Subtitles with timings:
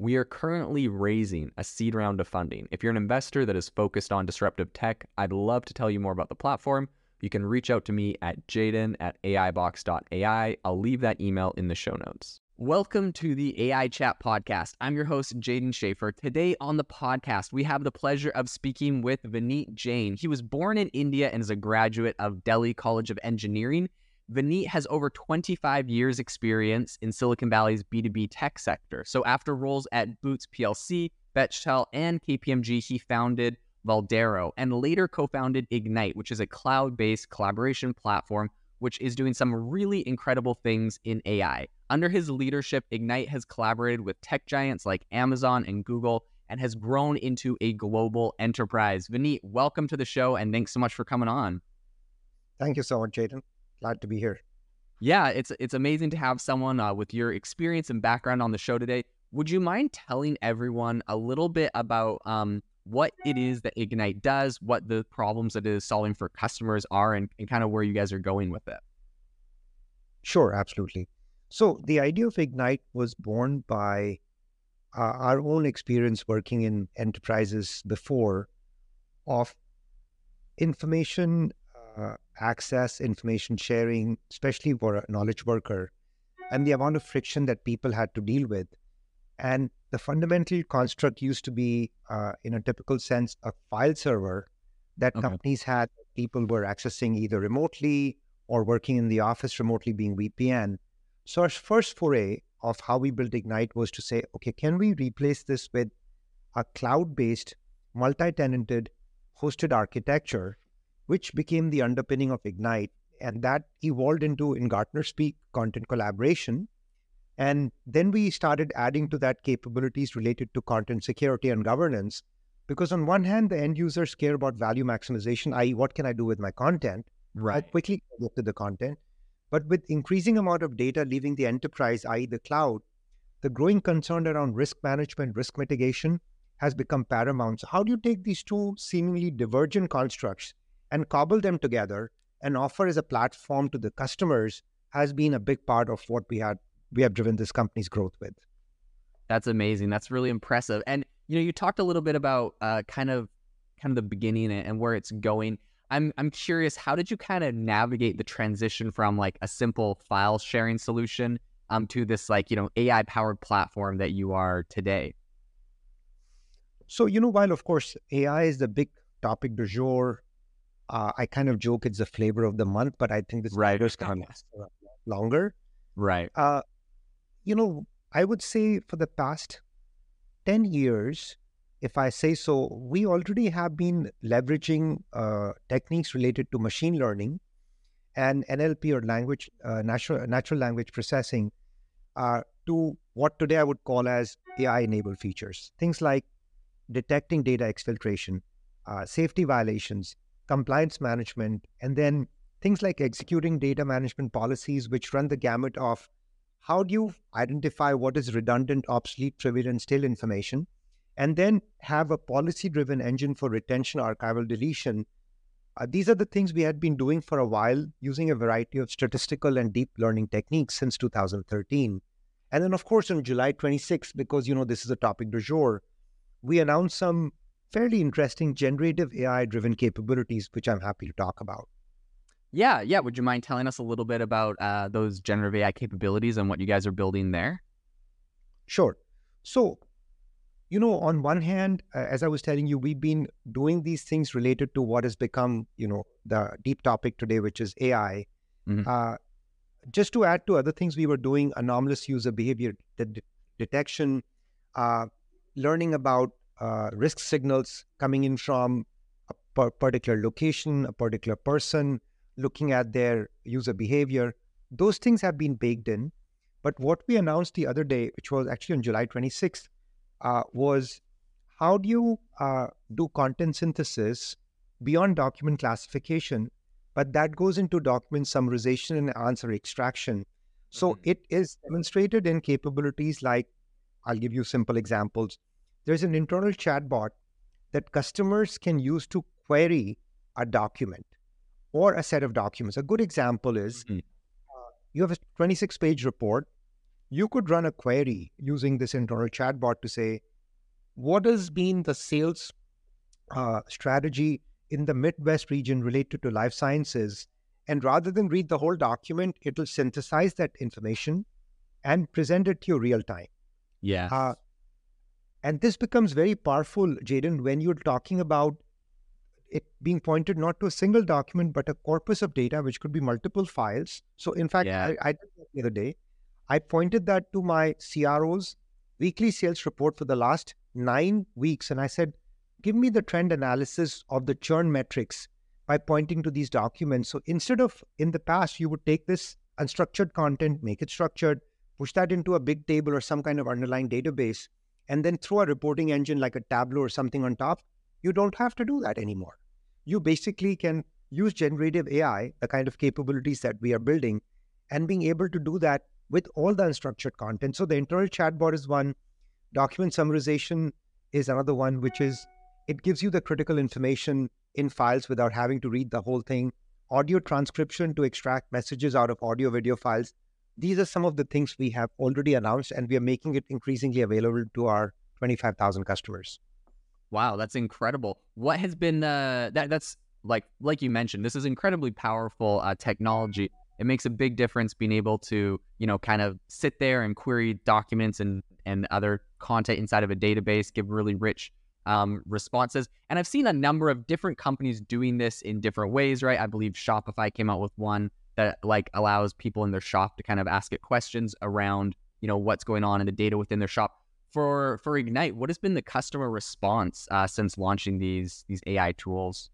[0.00, 2.68] We are currently raising a seed round of funding.
[2.70, 5.98] If you're an investor that is focused on disruptive tech, I'd love to tell you
[5.98, 6.88] more about the platform.
[7.20, 10.56] You can reach out to me at jaeden at aibox.ai.
[10.64, 12.38] I'll leave that email in the show notes.
[12.58, 14.74] Welcome to the AI Chat Podcast.
[14.80, 16.14] I'm your host, Jaeden Schafer.
[16.14, 20.16] Today on the podcast, we have the pleasure of speaking with Vineet Jain.
[20.16, 23.88] He was born in India and is a graduate of Delhi College of Engineering.
[24.30, 29.02] Vineet has over 25 years experience in Silicon Valley's B2B tech sector.
[29.06, 35.66] So after roles at Boots PLC, Bechtel, and KPMG, he founded Valdero and later co-founded
[35.70, 41.20] Egnyte, which is a cloud-based collaboration platform which is doing some really incredible things in
[41.24, 41.66] AI.
[41.90, 46.74] Under his leadership, Egnyte has collaborated with tech giants like Amazon and Google and has
[46.76, 49.08] grown into a global enterprise.
[49.08, 51.60] Vineet, welcome to the show and thanks so much for coming on.
[52.60, 53.42] Thank you so much, Jaeden
[53.80, 54.40] glad to be here.
[55.00, 58.58] Yeah, it's it's amazing to have someone uh, with your experience and background on the
[58.58, 59.04] show today.
[59.30, 64.22] Would you mind telling everyone a little bit about um, what it is that Egnyte
[64.22, 67.70] does, what the problems that it is solving for customers are, and, and kind of
[67.70, 68.78] where you guys are going with it?
[70.22, 71.08] Sure, absolutely.
[71.50, 74.18] So the idea of Egnyte was born by
[74.96, 78.48] uh, our own experience working in enterprises before
[79.26, 79.54] of
[80.56, 81.52] information
[81.96, 85.92] uh, access, information sharing, especially for a knowledge worker,
[86.50, 88.66] and the amount of friction that people had to deal with.
[89.38, 94.48] And the fundamental construct used to be, uh, in a typical sense, a file server
[94.96, 95.22] that okay.
[95.22, 95.88] companies had.
[96.14, 100.78] People were accessing either remotely or working in the office remotely, being VPN.
[101.24, 104.94] So, our first foray of how we built Egnyte was to say, okay, can we
[104.94, 105.90] replace this with
[106.56, 107.54] a cloud based,
[107.94, 108.90] multi tenanted,
[109.40, 110.58] hosted architecture
[111.08, 112.90] which became the underpinning of Egnyte.
[113.20, 116.68] And that evolved into, in Gartner speak, content collaboration.
[117.36, 122.22] And then we started adding to that capabilities related to content security and governance.
[122.66, 126.12] Because on one hand, the end users care about value maximization, i.e., what can I
[126.12, 127.06] do with my content?
[127.34, 127.64] Right.
[127.64, 128.98] How quickly look to the content.
[129.50, 132.82] But with increasing amount of data leaving the enterprise, i.e., the cloud,
[133.40, 136.20] the growing concern around risk management, risk mitigation
[136.58, 137.60] has become paramount.
[137.60, 140.52] So how do you take these two seemingly divergent constructs
[140.90, 142.10] and cobble them together
[142.42, 146.24] and offer as a platform to the customers has been a big part of what
[146.30, 146.58] we had
[146.92, 148.34] we have driven this company's growth with.
[149.28, 149.90] That's amazing.
[149.90, 150.82] That's really impressive.
[150.86, 153.28] And you know, you talked a little bit about uh, kind of
[153.80, 155.58] kind of the beginning and where it's going.
[155.90, 160.00] I'm I'm curious, how did you kind of navigate the transition from like a simple
[160.08, 161.38] file sharing solution
[161.70, 165.14] um, to this like you know AI powered platform that you are today?
[166.86, 168.88] So you know, while of course AI is the big
[169.20, 170.22] topic du jour
[170.90, 173.54] uh, I kind of joke it's the flavor of the month, but I think this
[173.54, 173.80] right.
[173.80, 174.44] is going to last
[175.06, 175.54] longer.
[175.96, 176.30] Right.
[176.34, 176.62] Uh,
[177.44, 179.60] you know, I would say for the past
[180.46, 181.36] 10 years,
[181.80, 187.40] if I say so, we already have been leveraging uh, techniques related to machine learning
[188.16, 191.52] and NLP or language, uh, natural, natural language processing
[192.16, 195.70] uh, to what today I would call as AI enabled features.
[195.78, 196.24] Things like
[196.90, 198.40] detecting data exfiltration,
[198.86, 200.16] uh, safety violations,
[200.48, 202.26] compliance management, and then
[202.60, 206.08] things like executing data management policies, which run the gamut of
[206.60, 210.66] how do you identify what is redundant, obsolete, trivial, and stale information,
[211.16, 215.06] and then have a policy driven engine for retention, archival, deletion.
[215.76, 218.78] Uh, these are the things we had been doing for a while using a variety
[218.78, 222.00] of statistical and deep learning techniques since 2013.
[222.50, 225.40] And then, of course, on July 26th, because you know this is a topic du
[225.40, 225.82] jour,
[226.42, 227.32] we announced some
[227.72, 231.68] fairly interesting generative AI driven capabilities, which I'm happy to talk about.
[232.50, 233.00] Yeah, yeah.
[233.00, 236.48] Would you mind telling us a little bit about uh, those generative AI capabilities and
[236.48, 237.62] what you guys are building there?
[238.66, 238.96] Sure.
[239.42, 239.78] So,
[240.70, 244.02] you know, on one hand, uh, as I was telling you, we've been doing these
[244.02, 248.26] things related to what has become, you know, the deep topic today, which is AI.
[248.66, 248.86] Mhm.
[248.86, 249.16] Uh,
[249.90, 253.22] just to add to other things we were doing, anomalous user behavior de- de-
[253.58, 254.22] detection,
[254.74, 255.06] uh,
[255.56, 258.86] learning about uh, risk signals coming in from
[259.58, 262.00] a particular location, a particular person,
[262.36, 264.34] looking at their user behavior.
[264.70, 266.12] Those things have been baked in.
[266.62, 269.68] But what we announced the other day, which was actually on July 26th,
[270.20, 271.00] uh, was
[271.58, 274.36] how do you uh, do content synthesis
[274.82, 276.50] beyond document classification,
[276.94, 280.24] but that goes into document summarization and answer extraction.
[280.70, 281.00] So Mhm.
[281.04, 283.48] it is demonstrated in capabilities like,
[284.04, 285.38] I'll give you simple examples.
[285.88, 287.10] There's an internal chatbot
[287.72, 289.96] that customers can use to query
[290.36, 291.06] a document
[291.72, 292.76] or a set of documents.
[292.76, 294.02] A good example is Mhm.
[294.92, 296.46] you have a 26 page report.
[297.08, 300.20] You could run a query using this internal chatbot to say,
[300.94, 302.52] what has been the sales
[303.30, 307.28] uh, strategy in the Midwest region related to life sciences?
[307.66, 311.24] And rather than read the whole document, it'll synthesize that information
[311.82, 313.28] and present it to you real time.
[313.80, 314.08] Yeah.
[314.12, 314.34] Uh,
[315.42, 318.56] and this becomes very powerful, Jaeden, when you're talking about
[319.50, 322.92] it being pointed not to a single document, but a corpus of data, which could
[322.92, 324.02] be multiple files.
[324.16, 324.94] So, in fact, Yeah.
[325.00, 325.96] I, I did that the other day.
[326.48, 328.56] I pointed that to my CRO's
[328.98, 331.70] weekly sales report for the last nine weeks.
[331.70, 332.14] And I said,
[332.62, 335.28] give me the trend analysis of the churn metrics
[335.66, 337.08] by pointing to these documents.
[337.10, 341.40] So, instead of in the past, you would take this unstructured content, make it structured,
[341.78, 344.48] push that into a big table or some kind of underlying database,
[344.88, 347.62] and then throw a reporting engine like a Tableau or something on top.
[348.02, 349.38] You don't have to do that anymore.
[349.84, 354.20] You basically can use generative AI, the kind of capabilities that we are building,
[354.70, 357.56] and being able to do that with all the unstructured content.
[357.56, 358.94] So the internal chatbot is one,
[359.54, 360.72] document summarization
[361.12, 362.26] is another one, which is
[362.66, 366.52] it gives you the critical information in files without having to read the whole thing.
[366.90, 370.12] Audio transcription to extract messages out of audio video files.
[370.58, 373.44] These are some of the things we have already announced, and we are making it
[373.48, 376.40] increasingly available to our 25,000 customers.
[377.10, 378.18] Wow, that's incredible.
[378.34, 379.70] What has been uh, that?
[379.70, 381.24] That's like like you mentioned.
[381.24, 383.50] This is incredibly powerful uh, technology.
[383.78, 387.16] It makes a big difference being able to you know kind of sit there and
[387.16, 391.50] query documents and and other content inside of a database, give really rich
[391.86, 392.88] um, responses.
[393.08, 396.22] And I've seen a number of different companies doing this in different ways.
[396.22, 396.38] Right?
[396.38, 400.22] I believe Shopify came out with one that like allows people in their shop to
[400.22, 403.58] kind of ask it questions around you know what's going on in the data within
[403.58, 403.96] their shop
[404.32, 408.92] for for Egnyte, what has been the customer response uh, since launching these these AI
[408.92, 409.50] tools?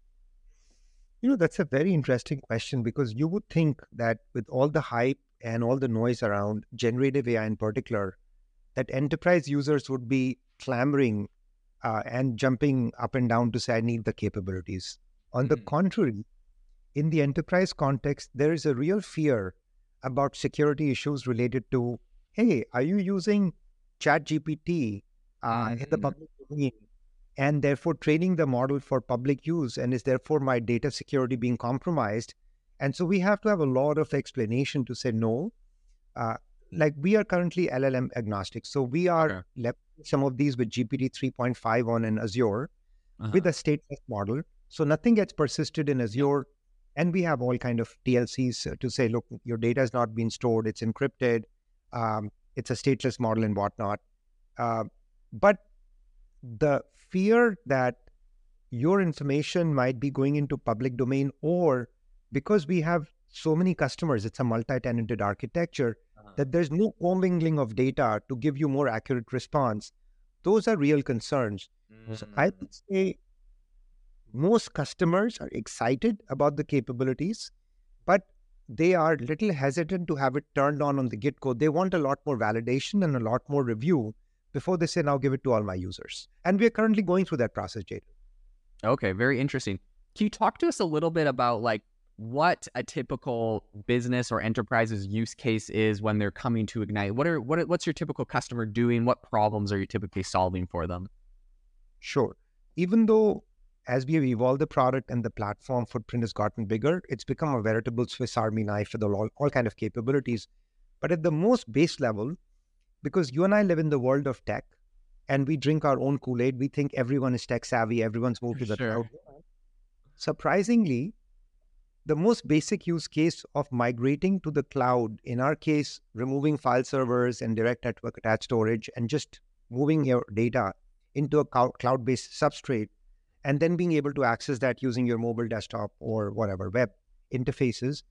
[1.21, 4.81] You know, that's a very interesting question because you would think that with all the
[4.81, 8.17] hype and all the noise around generative AI in particular,
[8.75, 11.29] that enterprise users would be clamoring
[11.83, 14.99] uh, and jumping up and down to say, I need the capabilities.
[15.33, 15.65] On the Mhm.
[15.65, 16.25] contrary,
[16.95, 19.55] in the enterprise context, there is a real fear
[20.03, 21.99] about security issues related to,
[22.31, 23.53] hey, are you using
[23.99, 25.03] ChatGPT
[25.43, 26.01] uh, in the Mhm.
[26.01, 26.71] public domain?
[27.37, 31.57] and therefore training the model for public use and is therefore my data security being
[31.57, 32.33] compromised
[32.79, 35.51] and so we have to have a lot of explanation to say no
[36.15, 36.35] uh,
[36.71, 39.41] like we are currently llm agnostic so we are Okay.
[39.55, 42.69] left some of these with gpt 3.5 on an azure
[43.19, 43.31] Uh-huh.
[43.33, 46.47] with a stateless model so nothing gets persisted in azure
[46.95, 50.29] and we have all kind of dlcs to say look your data has not been
[50.29, 51.43] stored it's encrypted
[51.93, 53.99] um, it's a stateless model and whatnot
[54.57, 54.83] uh,
[55.33, 55.57] but
[56.43, 57.95] the fear that
[58.71, 61.89] your information might be going into public domain or
[62.31, 66.31] because we have so many customers it's a multi-tenanted architecture Uh-huh.
[66.37, 69.91] that there's no commingling of data to give you more accurate response
[70.49, 71.69] those are real concerns
[72.21, 72.59] so i Mm.
[72.59, 73.03] would say
[74.35, 77.51] most customers are excited about the capabilities
[78.05, 78.21] but
[78.67, 81.93] they are a little hesitant to have it turned on on the get-go they want
[81.93, 84.13] a lot more validation and a lot more review
[84.51, 87.25] before they say now give it to all my users and we are currently going
[87.25, 88.01] through that process Jade.
[88.83, 89.79] Okay, very interesting.
[90.15, 91.81] Can you talk to us a little bit about like
[92.17, 97.11] what a typical business or enterprise's use case is when they're coming to Egnyte?
[97.11, 99.05] What are what are- what's your typical customer doing?
[99.05, 101.07] What problems are you typically solving for them?
[101.99, 102.35] Sure.
[102.75, 103.43] Even though
[103.87, 107.53] as we have evolved the product and the platform footprint has gotten bigger, it's become
[107.53, 110.47] a veritable Swiss Army knife with all, all kind of capabilities.
[111.01, 112.35] But at the most base level,
[113.03, 114.65] because you and I live in the world of tech
[115.29, 118.65] and we drink our own Kool-Aid, we think everyone is tech savvy, everyone's moved to
[118.65, 118.93] the Sure.
[118.93, 119.09] cloud.
[120.15, 121.13] Surprisingly,
[122.05, 126.83] the most basic use case of migrating to the cloud, in our case, removing file
[126.83, 129.39] servers and direct network attached storage and just
[129.69, 130.73] moving your data
[131.15, 132.89] into a cloud based substrate
[133.45, 136.91] and then being able to access that using your mobile desktop or whatever web
[137.33, 138.03] interfaces,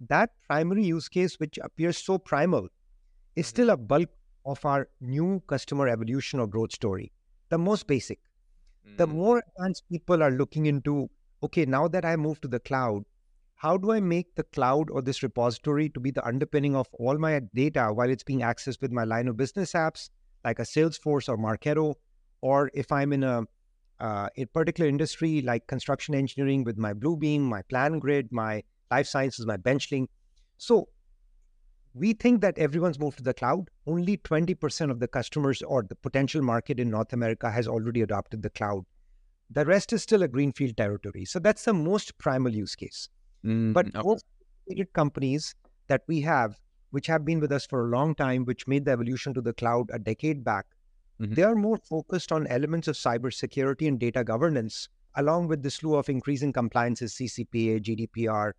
[0.00, 2.68] that primary use case, which appears so primal,
[3.36, 3.48] is Mhm.
[3.48, 4.10] still a bulk
[4.46, 7.12] of our new customer evolution or growth story,
[7.50, 8.20] the most basic.
[8.98, 9.14] The Mm.
[9.14, 11.10] more advanced people are looking into,
[11.42, 13.04] okay, now that I moved to the cloud,
[13.56, 17.18] how do I make the cloud or this repository to be the underpinning of all
[17.18, 20.10] my data while it's being accessed with my line of business apps
[20.44, 21.96] like a Salesforce or Marketo,
[22.40, 23.44] or if I'm in a
[24.00, 29.46] uh, a particular industry like construction engineering with my Bluebeam, my PlanGrid, my life sciences,
[29.46, 30.06] my Benchling.
[30.58, 30.88] So
[31.94, 33.68] we think that everyone's moved to the cloud.
[33.86, 38.42] Only 20% of the customers or the potential market in North America has already adopted
[38.42, 38.84] the cloud.
[39.50, 41.24] The rest is still a greenfield territory.
[41.24, 43.08] So that's the most primal use case.
[43.44, 44.00] Mm, But okay.
[44.04, 44.24] most
[44.92, 45.54] companies
[45.88, 48.92] that we have, which have been with us for a long time, which made the
[48.92, 50.66] evolution to the cloud a decade back,
[51.20, 51.34] Mhm.
[51.34, 55.94] they are more focused on elements of cybersecurity and data governance, along with the slew
[55.96, 58.52] of increasing compliances, CCPA, GDPR,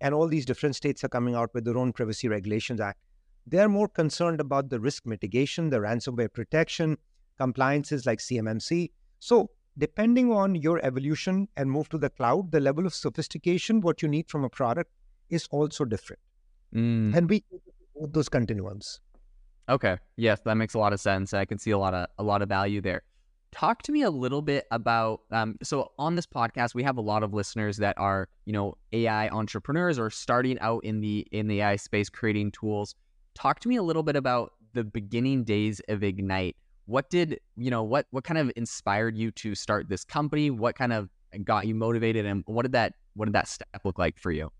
[0.00, 2.98] and all these different states are coming out with their own Privacy Regulations Act.
[3.46, 6.98] They are more concerned about the risk mitigation, the ransomware protection,
[7.38, 8.90] compliances like CMMC.
[9.20, 14.02] So, depending on your evolution and move to the cloud, the level of sophistication, what
[14.02, 14.90] you need from a product,
[15.30, 16.20] is also different.
[16.74, 17.16] Mm.
[17.16, 17.44] And we
[18.00, 19.00] those continuums.
[19.68, 19.98] Okay.
[20.16, 21.34] Yes, that makes a lot of sense.
[21.34, 23.02] I can see a lot of a lot of value there.
[23.52, 27.00] Talk to me a little bit about um, so on this podcast we have a
[27.00, 31.48] lot of listeners that are you know AI entrepreneurs or starting out in the in
[31.48, 32.94] the AI space creating tools.
[33.34, 36.54] Talk to me a little bit about the beginning days of Egnyte.
[36.86, 40.50] What did you know what what kind of inspired you to start this company?
[40.50, 41.10] What kind of
[41.44, 44.50] got you motivated and what did that what did that step look like for you?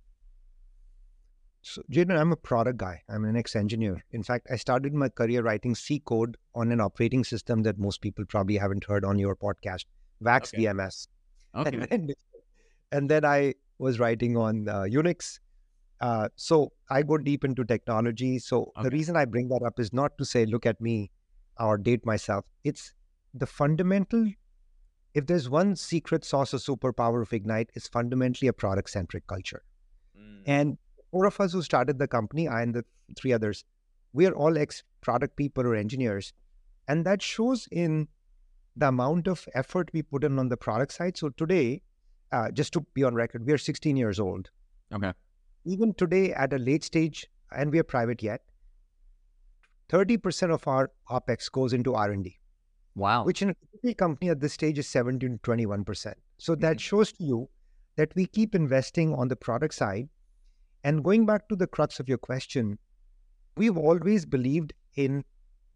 [1.68, 3.02] So, Jaeden, I'm a product guy.
[3.10, 4.02] I'm an ex-engineer.
[4.12, 8.00] In fact, I started my career writing C code on an operating system that most
[8.00, 9.84] people probably haven't heard on your podcast,
[10.22, 10.64] Vax Okay.
[10.64, 11.08] VMS.
[11.54, 11.76] Okay.
[11.76, 12.08] And, then,
[12.90, 15.40] and then I was writing on uh, Unix.
[16.00, 18.38] Uh, so I go deep into technology.
[18.38, 21.10] So the reason I bring that up is not to say, look at me
[21.60, 22.46] or date myself.
[22.64, 22.94] It's
[23.34, 24.26] the fundamental.
[25.12, 29.62] If there's one secret sauce or superpower of Egnyte, it's fundamentally a product-centric culture.
[30.18, 30.42] Mm.
[30.46, 30.78] And
[31.10, 32.84] four of us who started the company, I and the
[33.16, 33.64] three others,
[34.12, 36.32] we are all ex product people or engineers.
[36.88, 38.08] And that shows in
[38.76, 41.16] the amount of effort we put in on the product side.
[41.16, 41.82] So today,
[42.32, 44.50] uh, just to be on record, we are 16 years old.
[44.92, 45.12] Okay.
[45.64, 48.42] Even today, at a late stage, and we are private yet,
[49.88, 52.38] 30% of our OPEX goes into R&D
[52.94, 53.24] Wow.
[53.24, 56.14] which in a company at this stage is 17 to 21%.
[56.38, 56.80] So that Mhm.
[56.80, 57.48] shows to you
[57.96, 60.08] that we keep investing on the product side.
[60.88, 62.78] And going back to the crux of your question,
[63.58, 65.22] we've always believed in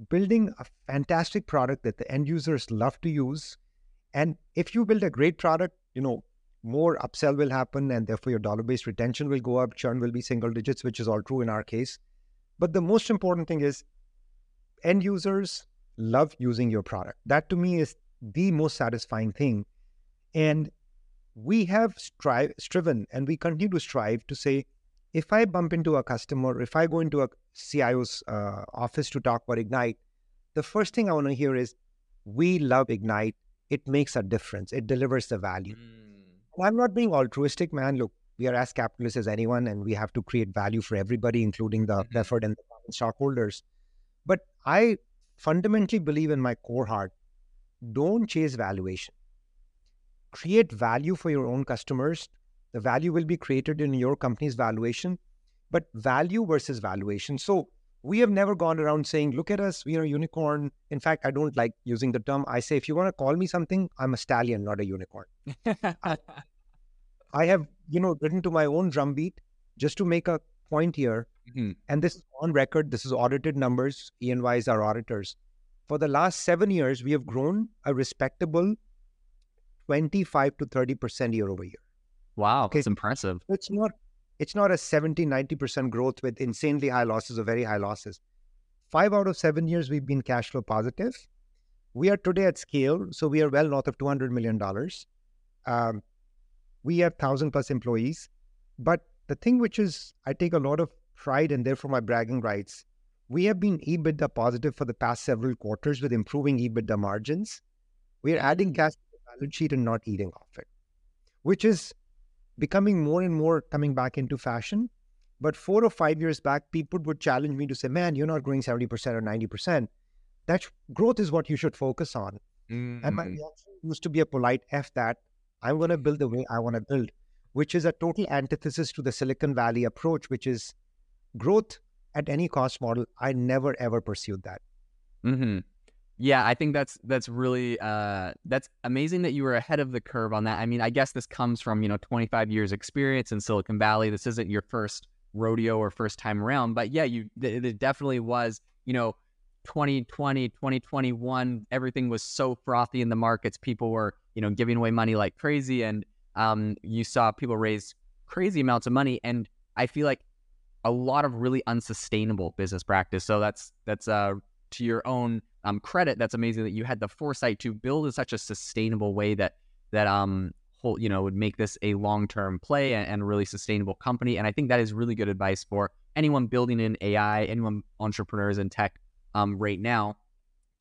[0.08, 3.58] building a fantastic product that the end users love to use.
[4.14, 6.24] And if you build a great product, you know,
[6.62, 10.12] more upsell will happen and therefore your dollar based retention will go up, churn will
[10.12, 11.98] be single digits, which is all true in our case.
[12.58, 13.84] But the most important thing is
[14.82, 15.66] end users
[15.98, 17.18] love using your product.
[17.26, 19.66] That to me is the most satisfying thing.
[20.34, 20.70] And
[21.34, 24.64] we have strive, striven and we continue to strive to say,
[25.12, 29.20] if I bump into a customer, if I go into a CIO's uh, office to
[29.20, 29.96] talk about Egnyte,
[30.54, 31.74] the first thing I want to hear is,
[32.24, 33.34] we love Egnyte.
[33.70, 34.72] It makes a difference.
[34.72, 35.74] It delivers the value.
[35.76, 36.64] Mm.
[36.64, 37.96] I'm not being altruistic, man.
[37.96, 41.42] Look, we are as capitalist as anyone, and we have to create value for everybody,
[41.42, 42.10] including the Mhm.
[42.10, 43.62] preferred and the stockholders.
[44.26, 44.98] But I
[45.36, 47.12] fundamentally believe in my core heart
[47.92, 49.14] don't chase valuation.
[50.30, 52.28] Create value for your own customers.
[52.72, 55.18] The value will be created in your company's valuation,
[55.70, 57.38] but value versus valuation.
[57.38, 57.68] So
[58.02, 60.72] we have never gone around saying, look at us, we are a unicorn.
[60.90, 62.44] In fact, I don't like using the term.
[62.48, 65.26] I say, if you want to call me something, I'm a stallion, not a unicorn.
[67.34, 69.40] I have, you know, written to my own drumbeat
[69.78, 71.26] just to make a point here.
[71.56, 71.76] Mhm.
[71.88, 72.90] And this is on record.
[72.90, 74.12] This is audited numbers.
[74.20, 75.36] EY is our auditors.
[75.88, 78.74] For the last seven years, we have grown a respectable
[79.86, 81.81] 25 to 30% year over year.
[82.36, 82.78] Wow, Okay.
[82.78, 83.42] that's impressive.
[83.48, 83.92] It's not,
[84.38, 88.20] it's not a 70, 90% growth with insanely high losses or very high losses.
[88.90, 91.14] Five out of seven years, we've been cash flow positive.
[91.94, 93.06] We are today at scale.
[93.10, 94.60] So we are well north of $200 million.
[95.66, 96.02] Um,
[96.82, 98.28] we have 1,000 plus employees.
[98.78, 102.40] But the thing which is, I take a lot of pride and therefore my bragging
[102.40, 102.84] rights,
[103.28, 107.62] we have been EBITDA positive for the past several quarters with improving EBITDA margins.
[108.22, 110.66] We are adding cash to the balance sheet and not eating off it,
[111.42, 111.94] which is
[112.58, 114.90] becoming more and more coming back into fashion.
[115.40, 118.42] But four or five years back, people would challenge me to say, man, you're not
[118.44, 119.88] growing 70% or 90%.
[120.46, 122.38] That growth is what you should focus on.
[123.02, 123.36] And my Mm.
[123.36, 125.18] reaction used to be a polite F that
[125.62, 127.10] I'm going to build the way I want to build,
[127.52, 130.74] which is a total antithesis to the Silicon Valley approach, which is
[131.36, 131.78] growth
[132.14, 133.06] at any cost model.
[133.18, 134.62] I never ever pursued that.
[135.22, 135.58] hmm
[136.18, 140.00] Yeah, I think that's that's really uh, that's amazing that you were ahead of the
[140.00, 140.58] curve on that.
[140.60, 144.10] I mean, I guess this comes from you know 25 years experience in Silicon Valley.
[144.10, 148.60] This isn't your first rodeo or first time around, but yeah, you it definitely was.
[148.84, 149.16] You know,
[149.64, 153.56] 2020, 2021, everything was so frothy in the markets.
[153.56, 156.04] People were you know giving away money like crazy, and
[156.36, 157.94] um, you saw people raise
[158.26, 159.20] crazy amounts of money.
[159.24, 160.20] And I feel like
[160.84, 163.24] a lot of really unsustainable business practice.
[163.24, 164.34] So that's that's uh
[164.70, 168.12] to your own um, credit, that's amazing that you had the foresight to build in
[168.12, 169.56] such a sustainable way that
[169.92, 173.44] that um whole you know would make this a long term play and, and really
[173.44, 174.36] sustainable company.
[174.36, 178.58] And I think that is really good advice for anyone building in AI, anyone entrepreneurs
[178.58, 178.98] in tech
[179.34, 180.16] um, right now.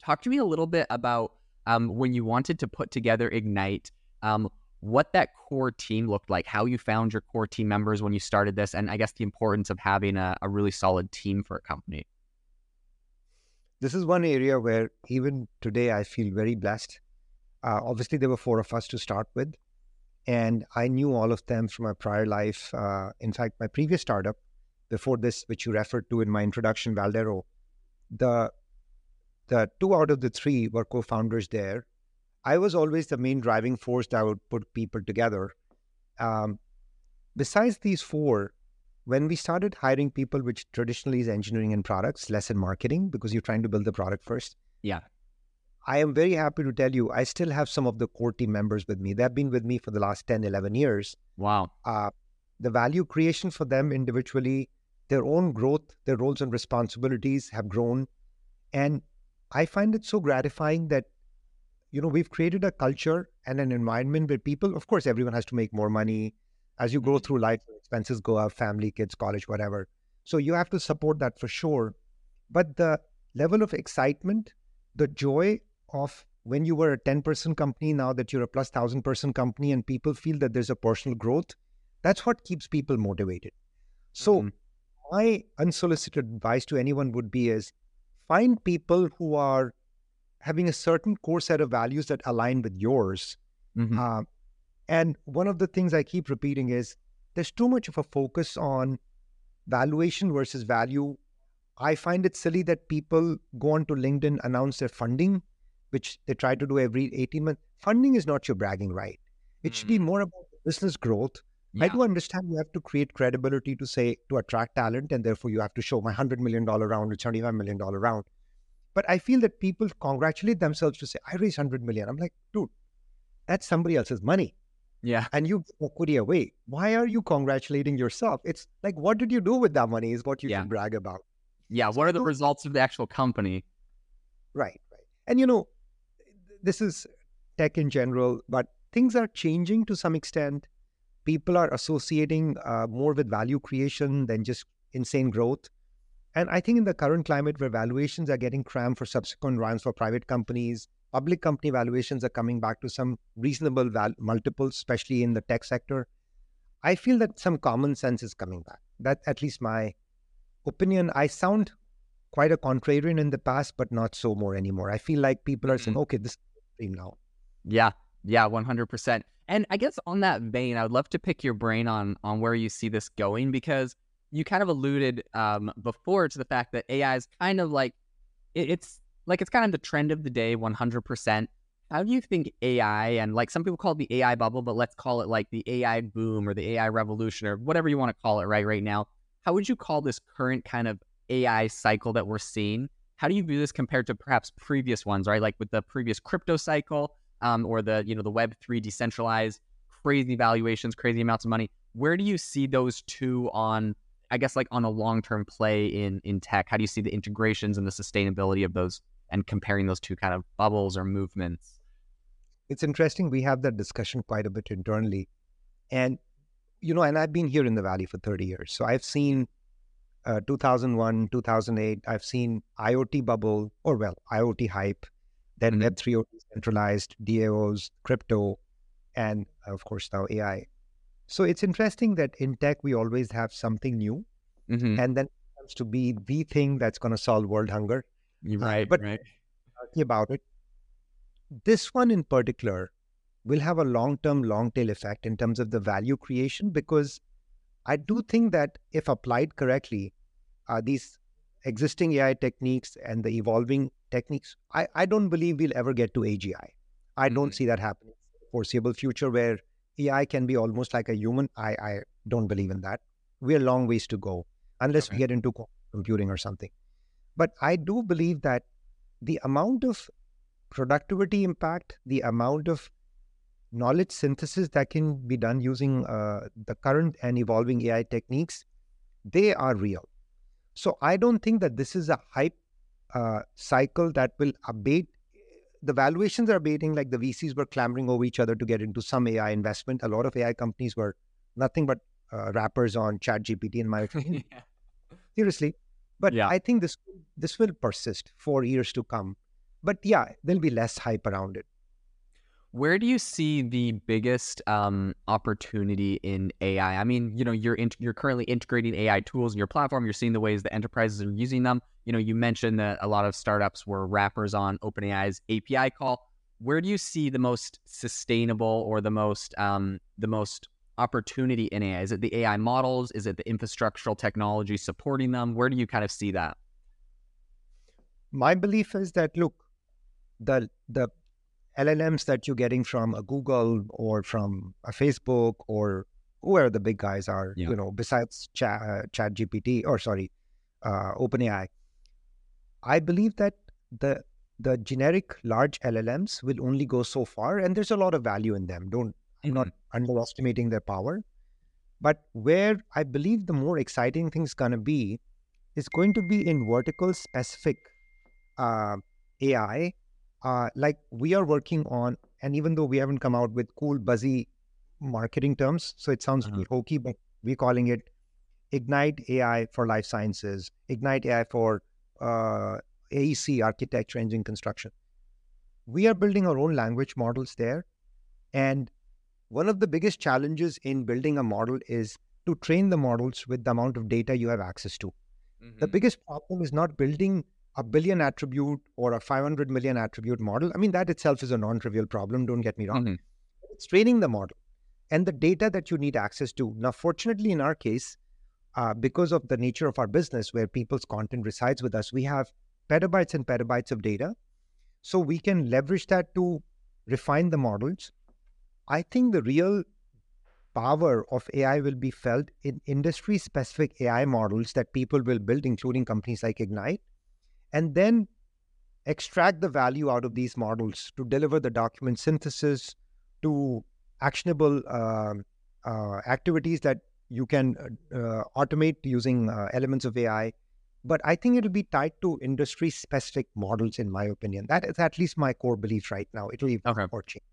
[0.04, 1.34] Talk to me a little bit about
[1.68, 3.92] um, when you wanted to put together Egnyte.
[4.24, 4.50] Um,
[4.82, 8.20] what that core team looked like, how you found your core team members when you
[8.20, 11.58] started this, and I guess the importance of having a, a really solid team for
[11.58, 12.08] a company.
[13.82, 17.00] This is one area where even today I feel very blessed.
[17.64, 19.56] Uh, obviously, there were four of us to start with,
[20.28, 22.72] and I knew all of them from my prior life.
[22.76, 24.38] Uh, in fact, my previous startup,
[24.90, 27.46] before this, which you referred to in my introduction, Valdero,
[28.12, 28.52] the
[29.48, 31.88] the two out of the three were co-founders there.
[32.46, 35.52] I was always the main driving force that would put people together.
[36.20, 36.60] Um,
[37.36, 38.54] besides these four,
[39.06, 43.34] when we started hiring people, which traditionally is engineering and products, less in marketing, because
[43.34, 44.56] you're trying to build the product first.
[44.82, 45.00] Yeah.
[45.88, 48.52] I am very happy to tell you, I still have some of the core team
[48.52, 49.14] members with me.
[49.14, 51.18] They've been with me for the last 10, 11 years.
[51.38, 51.72] Wow.
[51.84, 52.12] Uh,
[52.60, 54.70] the value creation for them individually,
[55.08, 58.08] their own growth, their roles and responsibilities have grown.
[58.74, 59.02] And
[59.52, 61.06] I find it so gratifying that,
[61.92, 65.46] you know, we've created a culture and an environment where people, of course, everyone has
[65.46, 66.36] to make more money.
[66.80, 69.88] As you go through life, expenses go up, family, kids, college, whatever.
[70.24, 71.96] So you have to support that for sure.
[72.50, 73.00] But the
[73.36, 74.54] level of excitement,
[74.96, 75.62] the joy
[75.94, 79.34] of when you were a 10 person company, now that you're a plus thousand person
[79.34, 81.56] company and people feel that there's a personal growth,
[82.02, 83.52] that's what keeps people motivated.
[84.14, 84.54] So, Mhm.
[85.12, 87.74] my unsolicited advice to anyone would be is
[88.28, 89.74] find people who are
[90.40, 93.38] having a certain core set of values that align with yours.
[93.76, 93.98] Mhm.
[93.98, 94.24] Uh,
[94.92, 96.98] and one of the things I keep repeating is
[97.34, 99.00] there's too much of a focus on
[99.68, 101.16] valuation versus value.
[101.78, 105.44] I find it silly that people go onto LinkedIn, announce their funding,
[105.92, 107.62] which they try to do every 18 months.
[107.80, 109.18] Funding is not your bragging right.
[109.64, 110.08] It should be mm-hmm.
[110.08, 111.38] more about business growth.
[111.80, 115.52] I do understand you have to create credibility to say to attract talent, and therefore
[115.52, 118.26] you have to show my hundred million dollar round or seventy-five million dollar round.
[118.94, 122.10] But I feel that people congratulate themselves to say, "I raised hundred million.
[122.10, 122.68] I'm like, dude,
[123.48, 124.54] that's somebody else's money,
[125.04, 125.28] Yeah.
[125.34, 126.54] and you give equity away.
[126.68, 128.42] Why are you congratulating yourself?
[128.46, 130.12] It's like, what did you do with that money?
[130.14, 130.62] Is what you Yeah.
[130.62, 131.22] should brag about.
[131.70, 131.90] Yeah.
[131.90, 133.66] What are the results of the actual company?
[134.54, 135.02] Right, right.
[135.28, 135.68] And you know,
[136.62, 137.08] this is
[137.58, 140.68] tech in general, but things are changing to some extent.
[141.26, 145.70] People are associating uh, more with value creation than just insane growth.
[146.36, 149.84] And I think in the current climate where valuations are getting crammed for subsequent rounds
[149.84, 155.24] for private companies, public company valuations are coming back to some reasonable val- multiples, especially
[155.24, 156.08] in the tech sector.
[156.84, 158.80] I feel that some common sense is coming back.
[159.00, 159.94] That's at least my
[160.66, 161.12] opinion.
[161.16, 161.72] I sound
[162.32, 164.90] quite a contrarian in the past, but not so more anymore.
[164.90, 166.38] I feel like people are saying, okay, this
[166.80, 167.18] is now.
[167.66, 167.92] Yeah.
[168.24, 168.46] Yeah.
[168.48, 169.26] One hundred percent.
[169.48, 172.40] And I guess on that vein, I would love to pick your brain on on
[172.40, 173.96] where you see this going because
[174.32, 177.94] you kind of alluded um, before to the fact that AI is kind of like
[178.56, 180.56] it, it's like it's kind of the trend of the day.
[180.56, 181.50] One hundred percent.
[181.90, 184.78] How do you think AI and like some people call it the AI bubble, but
[184.78, 188.16] let's call it like the AI boom or the AI revolution or whatever you want
[188.16, 189.08] to call it right right now.
[189.42, 192.88] How would you call this current kind of AI cycle that we're seeing?
[193.18, 195.42] How do you view this compared to perhaps previous ones, right?
[195.42, 199.60] Like with the previous crypto cycle, um, or the you know the Web three decentralized,
[200.04, 201.70] crazy valuations, crazy amounts of money.
[201.94, 203.96] Where do you see those two on?
[204.32, 206.68] I guess like on a long term play in in tech.
[206.70, 210.16] How do you see the integrations and the sustainability of those, and comparing those two
[210.16, 211.80] kind of bubbles or movements?
[212.70, 213.30] It's interesting.
[213.30, 215.28] We have that discussion quite a bit internally.
[215.92, 216.20] And,
[216.82, 218.74] you know, and I've been here in the Valley for 30 years.
[218.74, 219.48] So I've seen
[220.26, 225.06] uh, 2001, 2008, I've seen IoT bubble, or well, IoT hype,
[225.58, 225.84] then Mhm.
[225.84, 228.60] Web3 centralized, DAOs, crypto,
[229.16, 230.68] and of course now AI.
[231.28, 234.26] So it's interesting that in tech, we always have something new.
[234.70, 235.00] Mm-hmm.
[235.00, 238.06] And then it comes to be the thing that's going to solve world hunger.
[238.44, 239.20] Right, but- right.
[239.80, 240.42] Talking about it.
[241.64, 242.92] this one in particular
[243.44, 247.20] will have a long term, long tail effect in terms of the value creation because
[247.86, 250.14] I do think that if applied correctly,
[250.68, 251.20] uh, these
[251.66, 256.22] existing AI techniques and the evolving techniques, I, I don't believe we'll ever get to
[256.26, 256.70] AGI.
[257.18, 257.56] I don't Mhm.
[257.56, 258.14] see that happening
[258.52, 259.60] foreseeable future where
[260.00, 261.50] AI can be almost like a human.
[261.58, 263.02] I, I don't believe in that.
[263.42, 264.46] We're a long ways to go
[264.80, 265.54] unless we get into
[265.92, 266.70] computing or something.
[267.38, 268.64] But I do believe that
[269.22, 270.10] the amount of
[270.70, 272.90] productivity impact, the amount of
[273.72, 278.66] knowledge synthesis that can be done using uh, the current and evolving AI techniques,
[279.24, 280.08] they are real.
[280.74, 282.56] So I don't think that this is a hype
[283.14, 285.08] uh, cycle that will abate.
[285.84, 289.02] The valuations are abating, like the VCs were clamoring over each other to get into
[289.02, 290.02] some AI investment.
[290.04, 291.16] A lot of AI companies were
[291.56, 292.00] nothing but
[292.32, 294.44] uh, wrappers on ChatGPT, in my opinion.
[294.52, 294.62] Yeah.
[295.36, 295.76] Seriously,
[296.22, 296.48] but Yeah.
[296.48, 296.98] I think this
[297.38, 299.36] this will persist for years to come.
[299.84, 301.66] But yeah, there'll be less hype around it.
[302.74, 307.02] Where do you see the biggest um, opportunity in AI?
[307.02, 310.06] I mean, you know, you're in, you're currently integrating AI tools in your platform.
[310.06, 311.82] You're seeing the ways that enterprises are using them.
[312.06, 316.26] You know, you mentioned that a lot of startups were wrappers on OpenAI's API call.
[316.60, 321.84] Where do you see the most sustainable or the most um, the most opportunity in
[321.84, 322.02] AI?
[322.02, 323.12] Is it the AI models?
[323.12, 325.56] Is it the infrastructural technology supporting them?
[325.56, 326.58] Where do you kind of see that?
[328.32, 329.54] My belief is that look,
[330.40, 331.10] the the
[331.78, 336.06] LLMs that you're getting from a Google or from a Facebook or
[336.42, 337.70] whoever the big guys are, Yeah.
[337.70, 340.32] you know, besides Chat, uh, Chat GPT or sorry,
[340.84, 341.68] uh, OpenAI,
[342.84, 343.56] I believe that
[343.92, 344.24] the
[344.60, 348.54] the generic large LLMs will only go so far, and there's a lot of value
[348.56, 348.90] in them.
[348.90, 351.24] Don't I'm not underestimating their power,
[352.02, 355.20] but where I believe the more exciting thing is gonna be
[355.76, 357.78] is going to be in vertical specific
[358.58, 358.98] uh,
[359.42, 359.94] AI,
[360.44, 364.00] uh, like we are working on, and even though we haven't come out with cool,
[364.00, 364.50] buzzy
[365.00, 366.64] marketing terms, so it sounds Uh-huh.
[366.70, 368.10] hokey, but we're calling it
[368.74, 371.84] Egnyte AI for life sciences, Egnyte AI for
[372.22, 372.80] uh,
[373.12, 374.92] AEC, architecture, engineering, construction.
[375.86, 377.86] We are building our own language models there.
[378.54, 378.92] And
[379.52, 383.64] one of the biggest challenges in building a model is to train the models with
[383.66, 385.14] the amount of data you have access to.
[385.80, 385.92] The Mhm.
[385.92, 387.44] biggest problem is not building
[387.76, 390.72] a billion attribute or a 500 million attribute model.
[390.74, 393.06] I mean, that itself is a non trivial problem, don't get me wrong.
[393.06, 393.20] Mhm.
[393.74, 394.58] It's training the model
[395.10, 396.74] and the data that you need access to.
[396.78, 398.18] Now, fortunately, in our case,
[398.76, 402.24] uh, because of the nature of our business where people's content resides with us, we
[402.24, 402.52] have
[402.90, 404.34] petabytes and petabytes of data.
[405.02, 406.64] So we can leverage that to
[407.06, 408.12] refine the models.
[408.92, 409.84] I think the real
[410.76, 415.66] power of AI will be felt in industry specific AI models that people will build,
[415.66, 417.00] including companies like Egnyte,
[417.74, 418.28] and then
[419.06, 422.96] extract the value out of these models to deliver the document synthesis
[423.42, 423.84] to
[424.22, 425.46] actionable um,
[425.86, 427.00] uh, activities that
[427.30, 427.76] you can
[428.14, 430.54] uh, uh, automate using uh, elements of AI.
[431.04, 434.68] But I think it'll be tied to industry specific models, in my opinion.
[434.70, 436.50] That is at least my core belief right now.
[436.54, 437.08] It'll evolve Okay.
[437.12, 437.44] or change.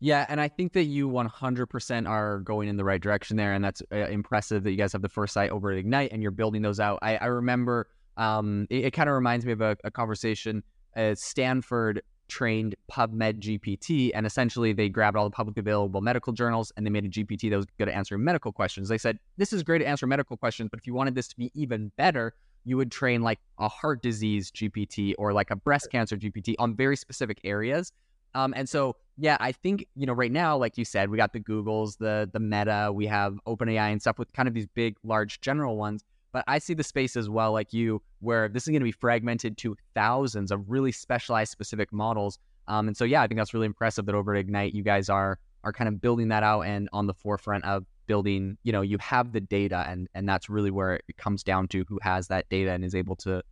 [0.00, 3.64] Yeah, and I think that you 100% are going in the right direction there, and
[3.64, 6.30] that's uh, impressive that you guys have the first site over at Egnyte and you're
[6.30, 7.00] building those out.
[7.02, 10.62] I, I remember um, it, it kind of reminds me of a, a conversation.
[10.96, 16.72] Uh, Stanford trained PubMed GPT, and essentially they grabbed all the publicly available medical journals
[16.76, 18.88] and they made a GPT that was good at answering medical questions.
[18.88, 21.36] They said this is great at answering medical questions, but if you wanted this to
[21.36, 22.34] be even better,
[22.64, 26.76] you would train like a heart disease GPT or like a breast cancer GPT on
[26.76, 27.92] very specific areas.
[28.34, 31.32] Um, and so, yeah, I think you know right now, like you said, we got
[31.32, 34.96] the Googles, the the Meta, we have OpenAI and stuff with kind of these big,
[35.02, 36.04] large, general ones.
[36.32, 38.92] But I see the space as well, like you, where this is going to be
[38.92, 42.38] fragmented to thousands of really specialized, specific models.
[42.68, 45.08] Um, and so, yeah, I think that's really impressive that over at Egnyte, you guys
[45.08, 48.56] are are kind of building that out and on the forefront of building.
[48.62, 51.84] You know, you have the data, and and that's really where it comes down to
[51.88, 53.42] who has that data and is able to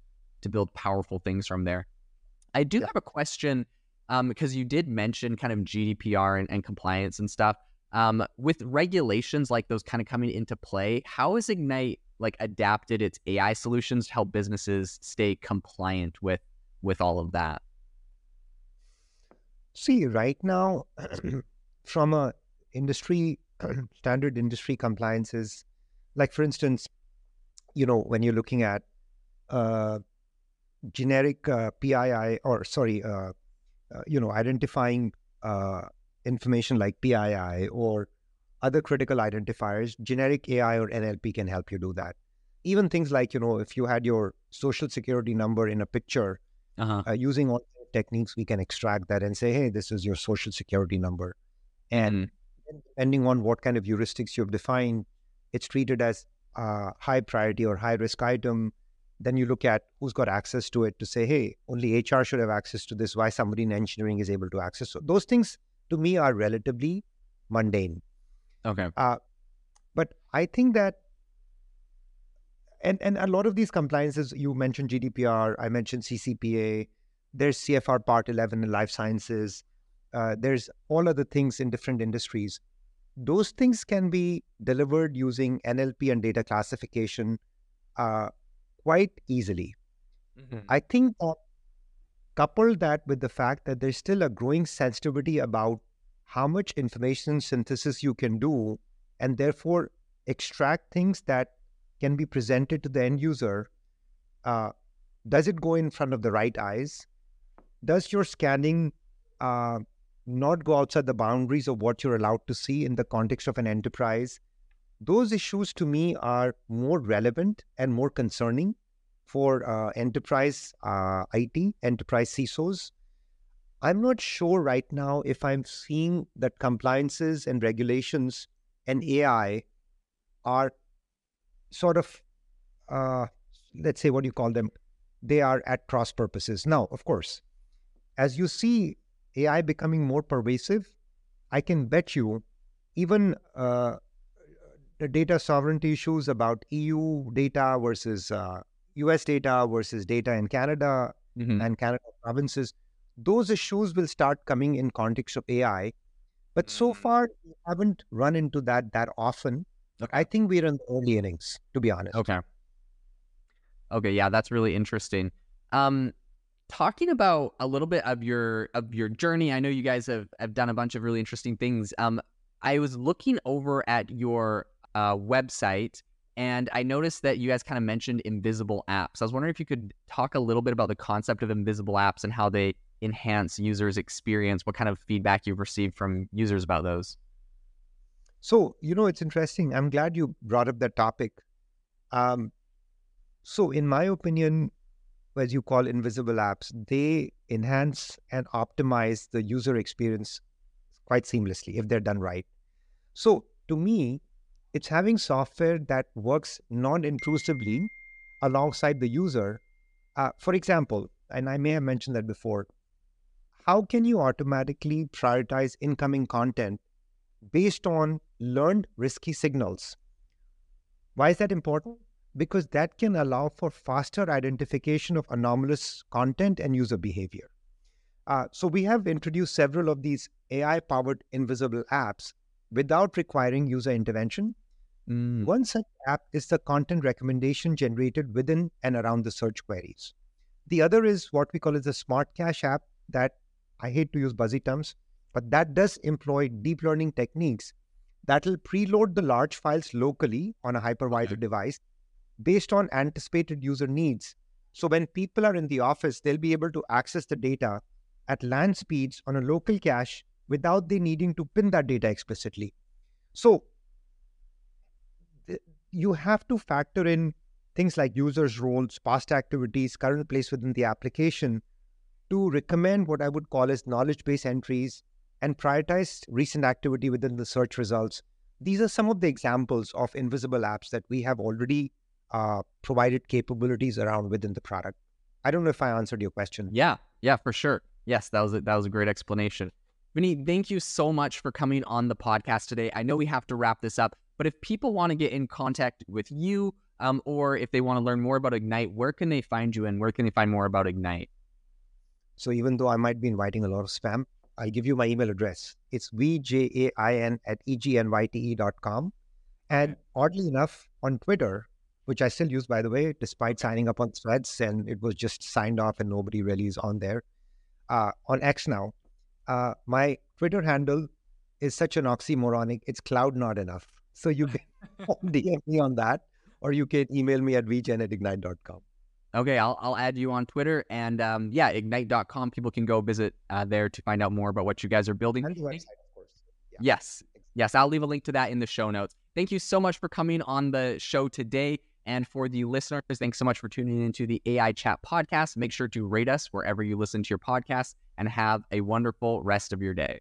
[0.42, 1.86] to build powerful things from there.
[2.54, 2.86] I do Yeah.
[2.86, 3.66] have a question
[4.08, 7.56] um, because you did mention kind of GDPR and, and compliance and stuff.
[7.92, 13.02] Um, with regulations like those kind of coming into play, how has Egnyte like adapted
[13.02, 16.40] its AI solutions to help businesses stay compliant with
[16.82, 17.62] with all of that?
[19.74, 20.86] See, right now,
[21.84, 22.32] from a
[22.72, 23.38] industry
[23.96, 25.64] standard industry compliances,
[26.14, 26.88] like for instance,
[27.74, 28.82] you know, when you're looking at
[29.50, 29.98] uh,
[30.92, 33.32] generic uh, PII or sorry, uh,
[33.94, 35.82] uh, you know, identifying uh,
[36.24, 38.08] information like PII or
[38.62, 42.16] other critical identifiers, generic AI or NLP can help you do that.
[42.64, 46.40] Even things like, you know, if you had your social security number in a picture
[46.78, 47.02] Uh huh.
[47.06, 47.60] uh, using all
[47.92, 51.36] techniques, we can extract that and say, hey, this is your social security number.
[51.90, 52.30] And mm.
[52.90, 55.06] depending on what kind of heuristics you've defined,
[55.52, 58.72] it's treated as a high priority or high risk item.
[59.18, 62.40] Then you look at who's got access to it to say, hey, only HR should
[62.40, 63.16] have access to this.
[63.16, 64.90] Why somebody in engineering is able to access.
[64.90, 65.58] So those things
[65.90, 67.04] to me are relatively
[67.48, 68.02] mundane.
[68.64, 68.88] Okay.
[68.96, 69.16] Uh,
[69.94, 70.96] but I think that
[72.82, 76.88] and and a lot of these compliances you mentioned gdpr i mentioned ccpa
[77.34, 79.64] there's cfr part 11 in life sciences
[80.14, 82.60] uh, there's all other things in different industries
[83.16, 87.38] those things can be delivered using nlp and data classification
[87.96, 88.28] uh,
[88.88, 89.68] quite easily
[90.40, 90.64] mm-hmm.
[90.68, 91.46] i think that
[92.36, 95.80] couple that with the fact that there's still a growing sensitivity about
[96.24, 98.78] how much information synthesis you can do
[99.20, 99.90] and therefore
[100.26, 101.52] extract things that
[102.00, 103.70] can be presented to the end user,
[104.44, 104.70] uh,
[105.28, 107.06] does it go in front of the right eyes?
[107.84, 108.92] Does your scanning
[109.40, 109.78] uh,
[110.26, 113.56] not go outside the boundaries of what you're allowed to see in the context of
[113.56, 114.40] an enterprise?
[115.00, 118.74] Those issues to me are more relevant and more concerning
[119.24, 122.92] for uh, enterprise uh, IT, enterprise CISOs.
[123.82, 128.48] I'm not sure right now if I'm seeing that compliances and regulations
[128.86, 129.64] and AI
[130.44, 130.72] are
[131.70, 132.22] sort of,
[132.88, 133.26] uh,
[133.78, 134.70] let's say, what do you call them?
[135.22, 136.66] They are at cross purposes.
[136.66, 137.42] Now, of course,
[138.16, 138.96] as you see
[139.36, 140.88] AI becoming more pervasive,
[141.50, 142.42] I can bet you
[142.94, 143.96] even uh,
[144.98, 148.60] the data sovereignty issues about EU data versus uh,
[148.94, 151.60] US data versus data in Canada mm-hmm.
[151.60, 152.72] and Canada provinces,
[153.18, 155.92] those issues will start coming in context of AI.
[156.54, 156.96] But so mm.
[156.96, 159.66] far, we haven't run into that that often.
[160.00, 160.10] Okay.
[160.12, 162.16] I think we're in the early innings, to be honest.
[162.16, 162.38] Okay.
[163.92, 165.30] Okay, yeah, that's really interesting.
[165.72, 166.12] Um,
[166.68, 170.28] talking about a little bit of your of your journey, I know you guys have,
[170.40, 171.94] have done a bunch of really interesting things.
[171.98, 172.20] Um,
[172.62, 176.02] I was looking over at your uh, website
[176.36, 179.22] and I noticed that you guys kind of mentioned invisible apps.
[179.22, 181.94] I was wondering if you could talk a little bit about the concept of invisible
[181.94, 184.66] apps and how they enhance users' experience.
[184.66, 187.16] What kind of feedback you've received from users about those?
[188.42, 189.74] So, you know, it's interesting.
[189.74, 191.32] I'm glad you brought up that topic.
[192.12, 192.52] Um,
[193.42, 194.70] so, in my opinion,
[195.38, 200.42] as you call invisible apps, they enhance and optimize the user experience
[201.06, 202.44] quite seamlessly if they're done right.
[203.14, 204.20] So, to me,
[204.76, 207.88] it's having software that works non intrusively
[208.42, 209.60] alongside the user.
[210.14, 212.66] Uh, for example, and I may have mentioned that before,
[213.66, 216.80] how can you automatically prioritize incoming content
[217.52, 219.96] based on learned risky signals.
[221.14, 221.98] Why is that important?
[222.36, 227.48] Because that can allow for faster identification of anomalous content and user behavior.
[228.26, 232.32] Uh, so we have introduced several of these AI-powered invisible apps
[232.70, 234.54] without requiring user intervention.
[235.08, 235.44] Mm.
[235.44, 240.14] One such app is the content recommendation generated within and around the search queries.
[240.68, 243.36] The other is what we call as the Smart Cache app that
[243.80, 244.96] I hate to use buzzy terms,
[245.32, 247.72] but that does employ deep learning techniques
[248.26, 251.36] that will preload the large files locally on a hypervisor okay.
[251.36, 251.78] device
[252.42, 254.34] based on anticipated user needs.
[254.72, 257.80] So when people are in the office, they'll be able to access the data
[258.28, 262.74] at LAN speeds on a local cache without they needing to pin that data explicitly.
[263.32, 263.64] So
[265.90, 267.34] you have to factor in
[267.74, 271.62] things like users' roles, past activities, current place within the application
[272.30, 275.02] to recommend what I would call as knowledge base entries
[275.42, 278.22] and prioritize recent activity within the search results.
[278.60, 281.92] These are some of the examples of invisible apps that we have already
[282.30, 284.98] uh, provided capabilities around within the product.
[285.44, 286.70] I don't know if I answered your question.
[286.72, 287.82] Yeah, yeah, for sure.
[288.06, 289.70] Yes, that was a, that was a great explanation.
[290.14, 292.90] Vinny, thank you so much for coming on the podcast today.
[292.94, 295.46] I know we have to wrap this up, but if people want to get in
[295.46, 299.28] contact with you, um, or if they want to learn more about Egnyte, where can
[299.28, 301.28] they find you and where can they find more about Egnyte?
[302.36, 304.24] So even though I might be inviting a lot of spam,
[304.58, 305.76] I'll give you my email address.
[305.92, 306.90] It's vjain
[307.46, 309.12] at egnyte.com.
[309.68, 311.66] And oddly enough, on Twitter,
[312.06, 315.14] which I still use, by the way, despite signing up on threads, and it was
[315.14, 317.22] just signed off and nobody really is on there.
[317.88, 318.92] Uh, on X now,
[319.48, 321.08] uh, my Twitter handle
[321.60, 323.86] is such an oxymoronic, it's cloud not enough.
[324.16, 324.60] So you can
[325.26, 326.22] DM me on that,
[326.62, 328.80] or you can email me at vjain at egnyte.com.
[329.34, 332.50] Okay, I'll, I'll add you on Twitter and um, yeah, egnyte.com.
[332.50, 335.14] People can go visit uh, there to find out more about what you guys are
[335.14, 335.44] building.
[335.44, 336.28] And the website, of course.
[336.72, 336.78] Yeah.
[336.80, 337.22] Yes.
[337.54, 339.14] Yes, I'll leave a link to that in the show notes.
[339.34, 341.78] Thank you so much for coming on the show today.
[342.06, 345.58] And for the listeners, thanks so much for tuning into the AI Chat podcast.
[345.58, 349.42] Make sure to rate us wherever you listen to your podcast and have a wonderful
[349.42, 350.20] rest of your day.